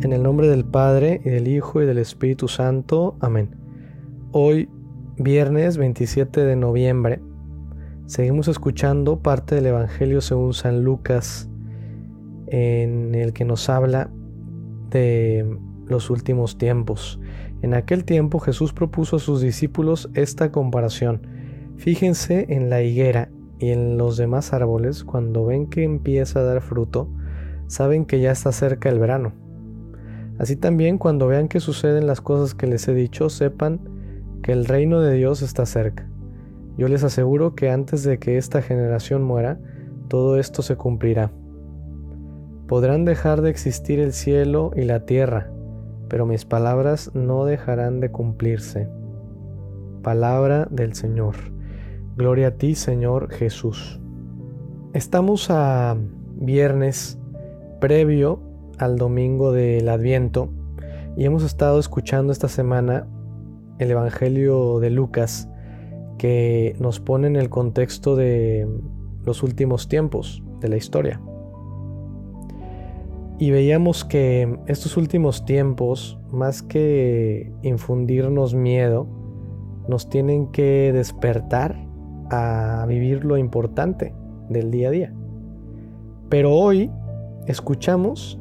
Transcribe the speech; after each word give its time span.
En 0.00 0.12
el 0.12 0.22
nombre 0.22 0.46
del 0.46 0.64
Padre, 0.64 1.20
y 1.24 1.28
del 1.28 1.48
Hijo, 1.48 1.82
y 1.82 1.86
del 1.86 1.98
Espíritu 1.98 2.46
Santo. 2.46 3.16
Amén. 3.18 3.56
Hoy, 4.30 4.68
viernes 5.16 5.76
27 5.76 6.44
de 6.44 6.54
noviembre, 6.54 7.20
seguimos 8.06 8.46
escuchando 8.46 9.18
parte 9.18 9.56
del 9.56 9.66
Evangelio 9.66 10.20
según 10.20 10.54
San 10.54 10.84
Lucas, 10.84 11.50
en 12.46 13.16
el 13.16 13.32
que 13.32 13.44
nos 13.44 13.68
habla 13.68 14.08
de 14.88 15.58
los 15.88 16.10
últimos 16.10 16.58
tiempos. 16.58 17.18
En 17.62 17.74
aquel 17.74 18.04
tiempo 18.04 18.38
Jesús 18.38 18.72
propuso 18.72 19.16
a 19.16 19.18
sus 19.18 19.40
discípulos 19.40 20.10
esta 20.14 20.52
comparación. 20.52 21.26
Fíjense 21.76 22.46
en 22.50 22.70
la 22.70 22.82
higuera 22.82 23.32
y 23.58 23.70
en 23.70 23.98
los 23.98 24.16
demás 24.16 24.52
árboles, 24.52 25.02
cuando 25.02 25.44
ven 25.44 25.66
que 25.66 25.82
empieza 25.82 26.38
a 26.38 26.44
dar 26.44 26.60
fruto, 26.60 27.10
saben 27.66 28.04
que 28.04 28.20
ya 28.20 28.30
está 28.30 28.52
cerca 28.52 28.90
el 28.90 29.00
verano. 29.00 29.47
Así 30.38 30.56
también 30.56 30.98
cuando 30.98 31.26
vean 31.26 31.48
que 31.48 31.60
suceden 31.60 32.06
las 32.06 32.20
cosas 32.20 32.54
que 32.54 32.66
les 32.66 32.86
he 32.88 32.94
dicho, 32.94 33.28
sepan 33.28 33.80
que 34.42 34.52
el 34.52 34.66
reino 34.66 35.00
de 35.00 35.14
Dios 35.14 35.42
está 35.42 35.66
cerca. 35.66 36.08
Yo 36.76 36.86
les 36.86 37.02
aseguro 37.02 37.56
que 37.56 37.70
antes 37.70 38.04
de 38.04 38.18
que 38.18 38.38
esta 38.38 38.62
generación 38.62 39.24
muera, 39.24 39.58
todo 40.08 40.38
esto 40.38 40.62
se 40.62 40.76
cumplirá. 40.76 41.32
Podrán 42.68 43.04
dejar 43.04 43.42
de 43.42 43.50
existir 43.50 43.98
el 43.98 44.12
cielo 44.12 44.70
y 44.76 44.82
la 44.82 45.04
tierra, 45.04 45.50
pero 46.08 46.24
mis 46.24 46.44
palabras 46.44 47.10
no 47.14 47.44
dejarán 47.44 47.98
de 47.98 48.10
cumplirse. 48.10 48.88
Palabra 50.02 50.68
del 50.70 50.94
Señor. 50.94 51.34
Gloria 52.16 52.48
a 52.48 52.50
ti, 52.52 52.74
Señor 52.76 53.30
Jesús. 53.30 54.00
Estamos 54.92 55.50
a 55.50 55.96
viernes 56.36 57.18
previo 57.80 58.47
al 58.78 58.96
domingo 58.96 59.52
del 59.52 59.88
Adviento 59.88 60.50
y 61.16 61.24
hemos 61.24 61.42
estado 61.42 61.78
escuchando 61.78 62.32
esta 62.32 62.48
semana 62.48 63.06
el 63.78 63.90
Evangelio 63.90 64.78
de 64.80 64.90
Lucas 64.90 65.48
que 66.18 66.76
nos 66.78 67.00
pone 67.00 67.26
en 67.26 67.36
el 67.36 67.48
contexto 67.48 68.16
de 68.16 68.66
los 69.24 69.42
últimos 69.42 69.88
tiempos 69.88 70.42
de 70.60 70.68
la 70.68 70.76
historia. 70.76 71.20
Y 73.38 73.52
veíamos 73.52 74.04
que 74.04 74.58
estos 74.66 74.96
últimos 74.96 75.44
tiempos, 75.44 76.18
más 76.32 76.62
que 76.62 77.52
infundirnos 77.62 78.54
miedo, 78.54 79.06
nos 79.88 80.08
tienen 80.08 80.48
que 80.48 80.92
despertar 80.92 81.86
a 82.30 82.84
vivir 82.88 83.24
lo 83.24 83.36
importante 83.36 84.12
del 84.48 84.70
día 84.70 84.88
a 84.88 84.90
día. 84.90 85.14
Pero 86.28 86.52
hoy 86.52 86.90
escuchamos 87.46 88.40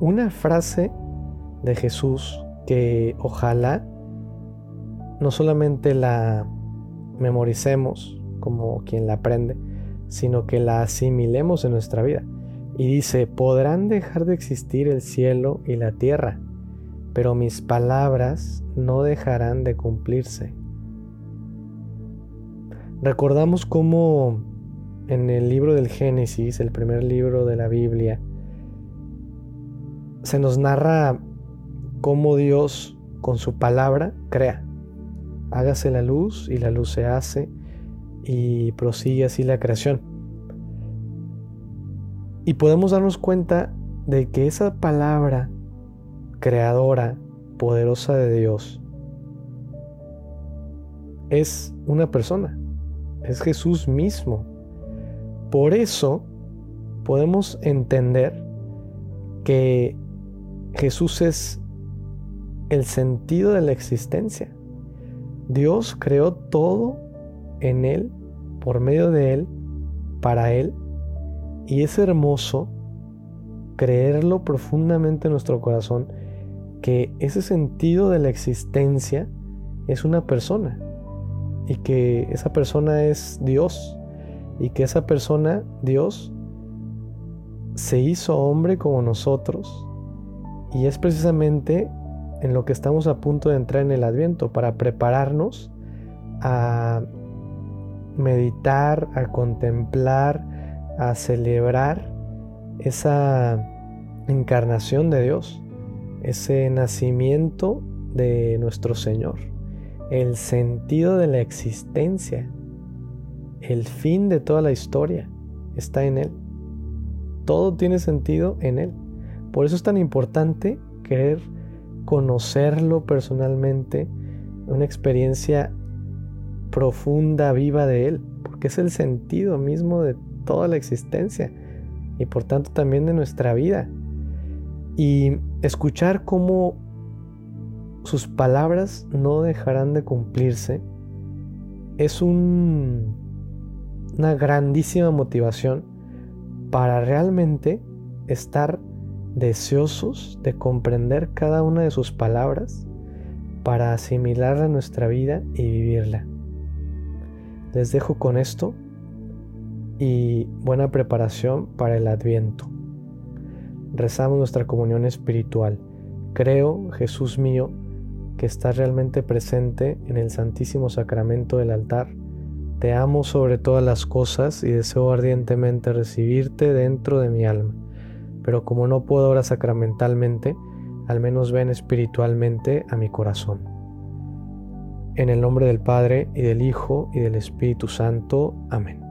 una 0.00 0.30
frase 0.30 0.90
de 1.62 1.74
Jesús 1.74 2.44
que 2.66 3.16
ojalá 3.18 3.86
no 5.20 5.30
solamente 5.30 5.94
la 5.94 6.46
memoricemos 7.18 8.20
como 8.40 8.82
quien 8.84 9.06
la 9.06 9.14
aprende, 9.14 9.56
sino 10.08 10.46
que 10.46 10.60
la 10.60 10.82
asimilemos 10.82 11.64
en 11.64 11.72
nuestra 11.72 12.02
vida. 12.02 12.22
Y 12.76 12.88
dice, 12.88 13.26
podrán 13.26 13.88
dejar 13.88 14.24
de 14.24 14.34
existir 14.34 14.88
el 14.88 15.00
cielo 15.00 15.60
y 15.64 15.76
la 15.76 15.92
tierra, 15.92 16.40
pero 17.12 17.34
mis 17.34 17.62
palabras 17.62 18.64
no 18.74 19.02
dejarán 19.02 19.64
de 19.64 19.76
cumplirse. 19.76 20.52
Recordamos 23.00 23.64
cómo 23.64 24.42
en 25.08 25.30
el 25.30 25.48
libro 25.48 25.74
del 25.74 25.88
Génesis, 25.88 26.58
el 26.60 26.72
primer 26.72 27.04
libro 27.04 27.44
de 27.44 27.56
la 27.56 27.68
Biblia, 27.68 28.20
se 30.24 30.38
nos 30.38 30.58
narra 30.58 31.18
cómo 32.00 32.36
Dios 32.36 32.98
con 33.20 33.38
su 33.38 33.54
palabra 33.54 34.14
crea. 34.30 34.64
Hágase 35.50 35.90
la 35.90 36.02
luz 36.02 36.48
y 36.50 36.58
la 36.58 36.70
luz 36.70 36.90
se 36.90 37.06
hace 37.06 37.48
y 38.24 38.72
prosigue 38.72 39.24
así 39.24 39.42
la 39.42 39.60
creación. 39.60 40.00
Y 42.46 42.54
podemos 42.54 42.90
darnos 42.90 43.18
cuenta 43.18 43.72
de 44.06 44.28
que 44.28 44.46
esa 44.46 44.74
palabra 44.74 45.50
creadora, 46.40 47.16
poderosa 47.58 48.16
de 48.16 48.40
Dios, 48.40 48.82
es 51.30 51.74
una 51.86 52.10
persona, 52.10 52.58
es 53.22 53.40
Jesús 53.40 53.88
mismo. 53.88 54.44
Por 55.50 55.74
eso 55.74 56.22
podemos 57.04 57.58
entender 57.62 58.42
que 59.44 59.96
Jesús 60.76 61.22
es 61.22 61.60
el 62.68 62.84
sentido 62.84 63.52
de 63.52 63.60
la 63.60 63.72
existencia. 63.72 64.50
Dios 65.48 65.96
creó 65.98 66.34
todo 66.34 66.96
en 67.60 67.84
Él, 67.84 68.10
por 68.60 68.80
medio 68.80 69.10
de 69.10 69.34
Él, 69.34 69.48
para 70.20 70.52
Él, 70.52 70.74
y 71.66 71.82
es 71.82 71.98
hermoso 71.98 72.68
creerlo 73.76 74.44
profundamente 74.44 75.28
en 75.28 75.32
nuestro 75.32 75.60
corazón, 75.60 76.08
que 76.82 77.14
ese 77.18 77.42
sentido 77.42 78.10
de 78.10 78.18
la 78.18 78.28
existencia 78.28 79.28
es 79.86 80.04
una 80.04 80.26
persona, 80.26 80.78
y 81.68 81.76
que 81.76 82.28
esa 82.30 82.52
persona 82.52 83.04
es 83.04 83.38
Dios, 83.42 83.98
y 84.58 84.70
que 84.70 84.82
esa 84.82 85.06
persona, 85.06 85.62
Dios, 85.82 86.32
se 87.74 87.98
hizo 87.98 88.38
hombre 88.38 88.78
como 88.78 89.02
nosotros, 89.02 89.86
y 90.74 90.86
es 90.86 90.98
precisamente 90.98 91.88
en 92.42 92.52
lo 92.52 92.64
que 92.64 92.72
estamos 92.72 93.06
a 93.06 93.18
punto 93.18 93.48
de 93.48 93.56
entrar 93.56 93.82
en 93.82 93.92
el 93.92 94.04
Adviento, 94.04 94.52
para 94.52 94.74
prepararnos 94.74 95.70
a 96.40 97.02
meditar, 98.18 99.08
a 99.14 99.28
contemplar, 99.28 100.44
a 100.98 101.14
celebrar 101.14 102.12
esa 102.80 103.64
encarnación 104.28 105.10
de 105.10 105.22
Dios, 105.22 105.62
ese 106.22 106.68
nacimiento 106.70 107.82
de 108.14 108.58
nuestro 108.58 108.94
Señor, 108.94 109.36
el 110.10 110.36
sentido 110.36 111.16
de 111.16 111.28
la 111.28 111.40
existencia, 111.40 112.50
el 113.60 113.84
fin 113.84 114.28
de 114.28 114.40
toda 114.40 114.60
la 114.60 114.72
historia 114.72 115.30
está 115.76 116.04
en 116.04 116.18
Él. 116.18 116.30
Todo 117.44 117.74
tiene 117.74 117.98
sentido 117.98 118.56
en 118.60 118.78
Él. 118.78 118.92
Por 119.54 119.64
eso 119.66 119.76
es 119.76 119.84
tan 119.84 119.96
importante 119.96 120.80
querer 121.04 121.38
conocerlo 122.06 123.04
personalmente, 123.04 124.08
una 124.66 124.84
experiencia 124.84 125.72
profunda, 126.72 127.52
viva 127.52 127.86
de 127.86 128.08
Él, 128.08 128.20
porque 128.42 128.66
es 128.66 128.78
el 128.78 128.90
sentido 128.90 129.56
mismo 129.56 130.02
de 130.02 130.16
toda 130.44 130.66
la 130.66 130.74
existencia 130.74 131.52
y 132.18 132.26
por 132.26 132.42
tanto 132.42 132.72
también 132.72 133.06
de 133.06 133.12
nuestra 133.12 133.54
vida. 133.54 133.88
Y 134.96 135.36
escuchar 135.62 136.24
cómo 136.24 136.74
sus 138.02 138.26
palabras 138.26 139.06
no 139.12 139.42
dejarán 139.42 139.94
de 139.94 140.02
cumplirse 140.02 140.80
es 141.96 142.22
una 142.22 143.14
grandísima 144.34 145.12
motivación 145.12 145.84
para 146.72 147.04
realmente 147.04 147.80
estar 148.26 148.80
deseosos 149.34 150.38
de 150.42 150.54
comprender 150.54 151.30
cada 151.34 151.62
una 151.62 151.82
de 151.82 151.90
sus 151.90 152.12
palabras 152.12 152.86
para 153.62 153.92
asimilarla 153.92 154.66
a 154.66 154.68
nuestra 154.68 155.08
vida 155.08 155.42
y 155.54 155.62
vivirla. 155.62 156.26
Les 157.72 157.90
dejo 157.90 158.14
con 158.14 158.38
esto 158.38 158.74
y 159.98 160.44
buena 160.60 160.90
preparación 160.90 161.66
para 161.66 161.96
el 161.96 162.06
adviento. 162.06 162.68
Rezamos 163.92 164.38
nuestra 164.38 164.66
comunión 164.66 165.04
espiritual. 165.04 165.78
Creo, 166.34 166.90
Jesús 166.90 167.38
mío, 167.38 167.70
que 168.36 168.46
estás 168.46 168.76
realmente 168.76 169.22
presente 169.22 169.98
en 170.06 170.16
el 170.16 170.30
Santísimo 170.30 170.90
Sacramento 170.90 171.58
del 171.58 171.70
altar. 171.70 172.08
Te 172.80 172.92
amo 172.92 173.24
sobre 173.24 173.56
todas 173.56 173.82
las 173.82 174.04
cosas 174.04 174.62
y 174.62 174.70
deseo 174.70 175.12
ardientemente 175.12 175.92
recibirte 175.92 176.72
dentro 176.72 177.20
de 177.20 177.30
mi 177.30 177.46
alma 177.46 177.83
pero 178.44 178.64
como 178.64 178.86
no 178.86 179.04
puedo 179.04 179.26
ahora 179.26 179.42
sacramentalmente, 179.42 180.54
al 181.08 181.20
menos 181.20 181.50
ven 181.50 181.70
espiritualmente 181.70 182.84
a 182.90 182.96
mi 182.96 183.08
corazón. 183.08 183.60
En 185.16 185.28
el 185.28 185.40
nombre 185.40 185.66
del 185.66 185.80
Padre, 185.80 186.28
y 186.34 186.42
del 186.42 186.62
Hijo, 186.62 187.10
y 187.12 187.20
del 187.20 187.34
Espíritu 187.34 187.88
Santo. 187.88 188.54
Amén. 188.70 189.03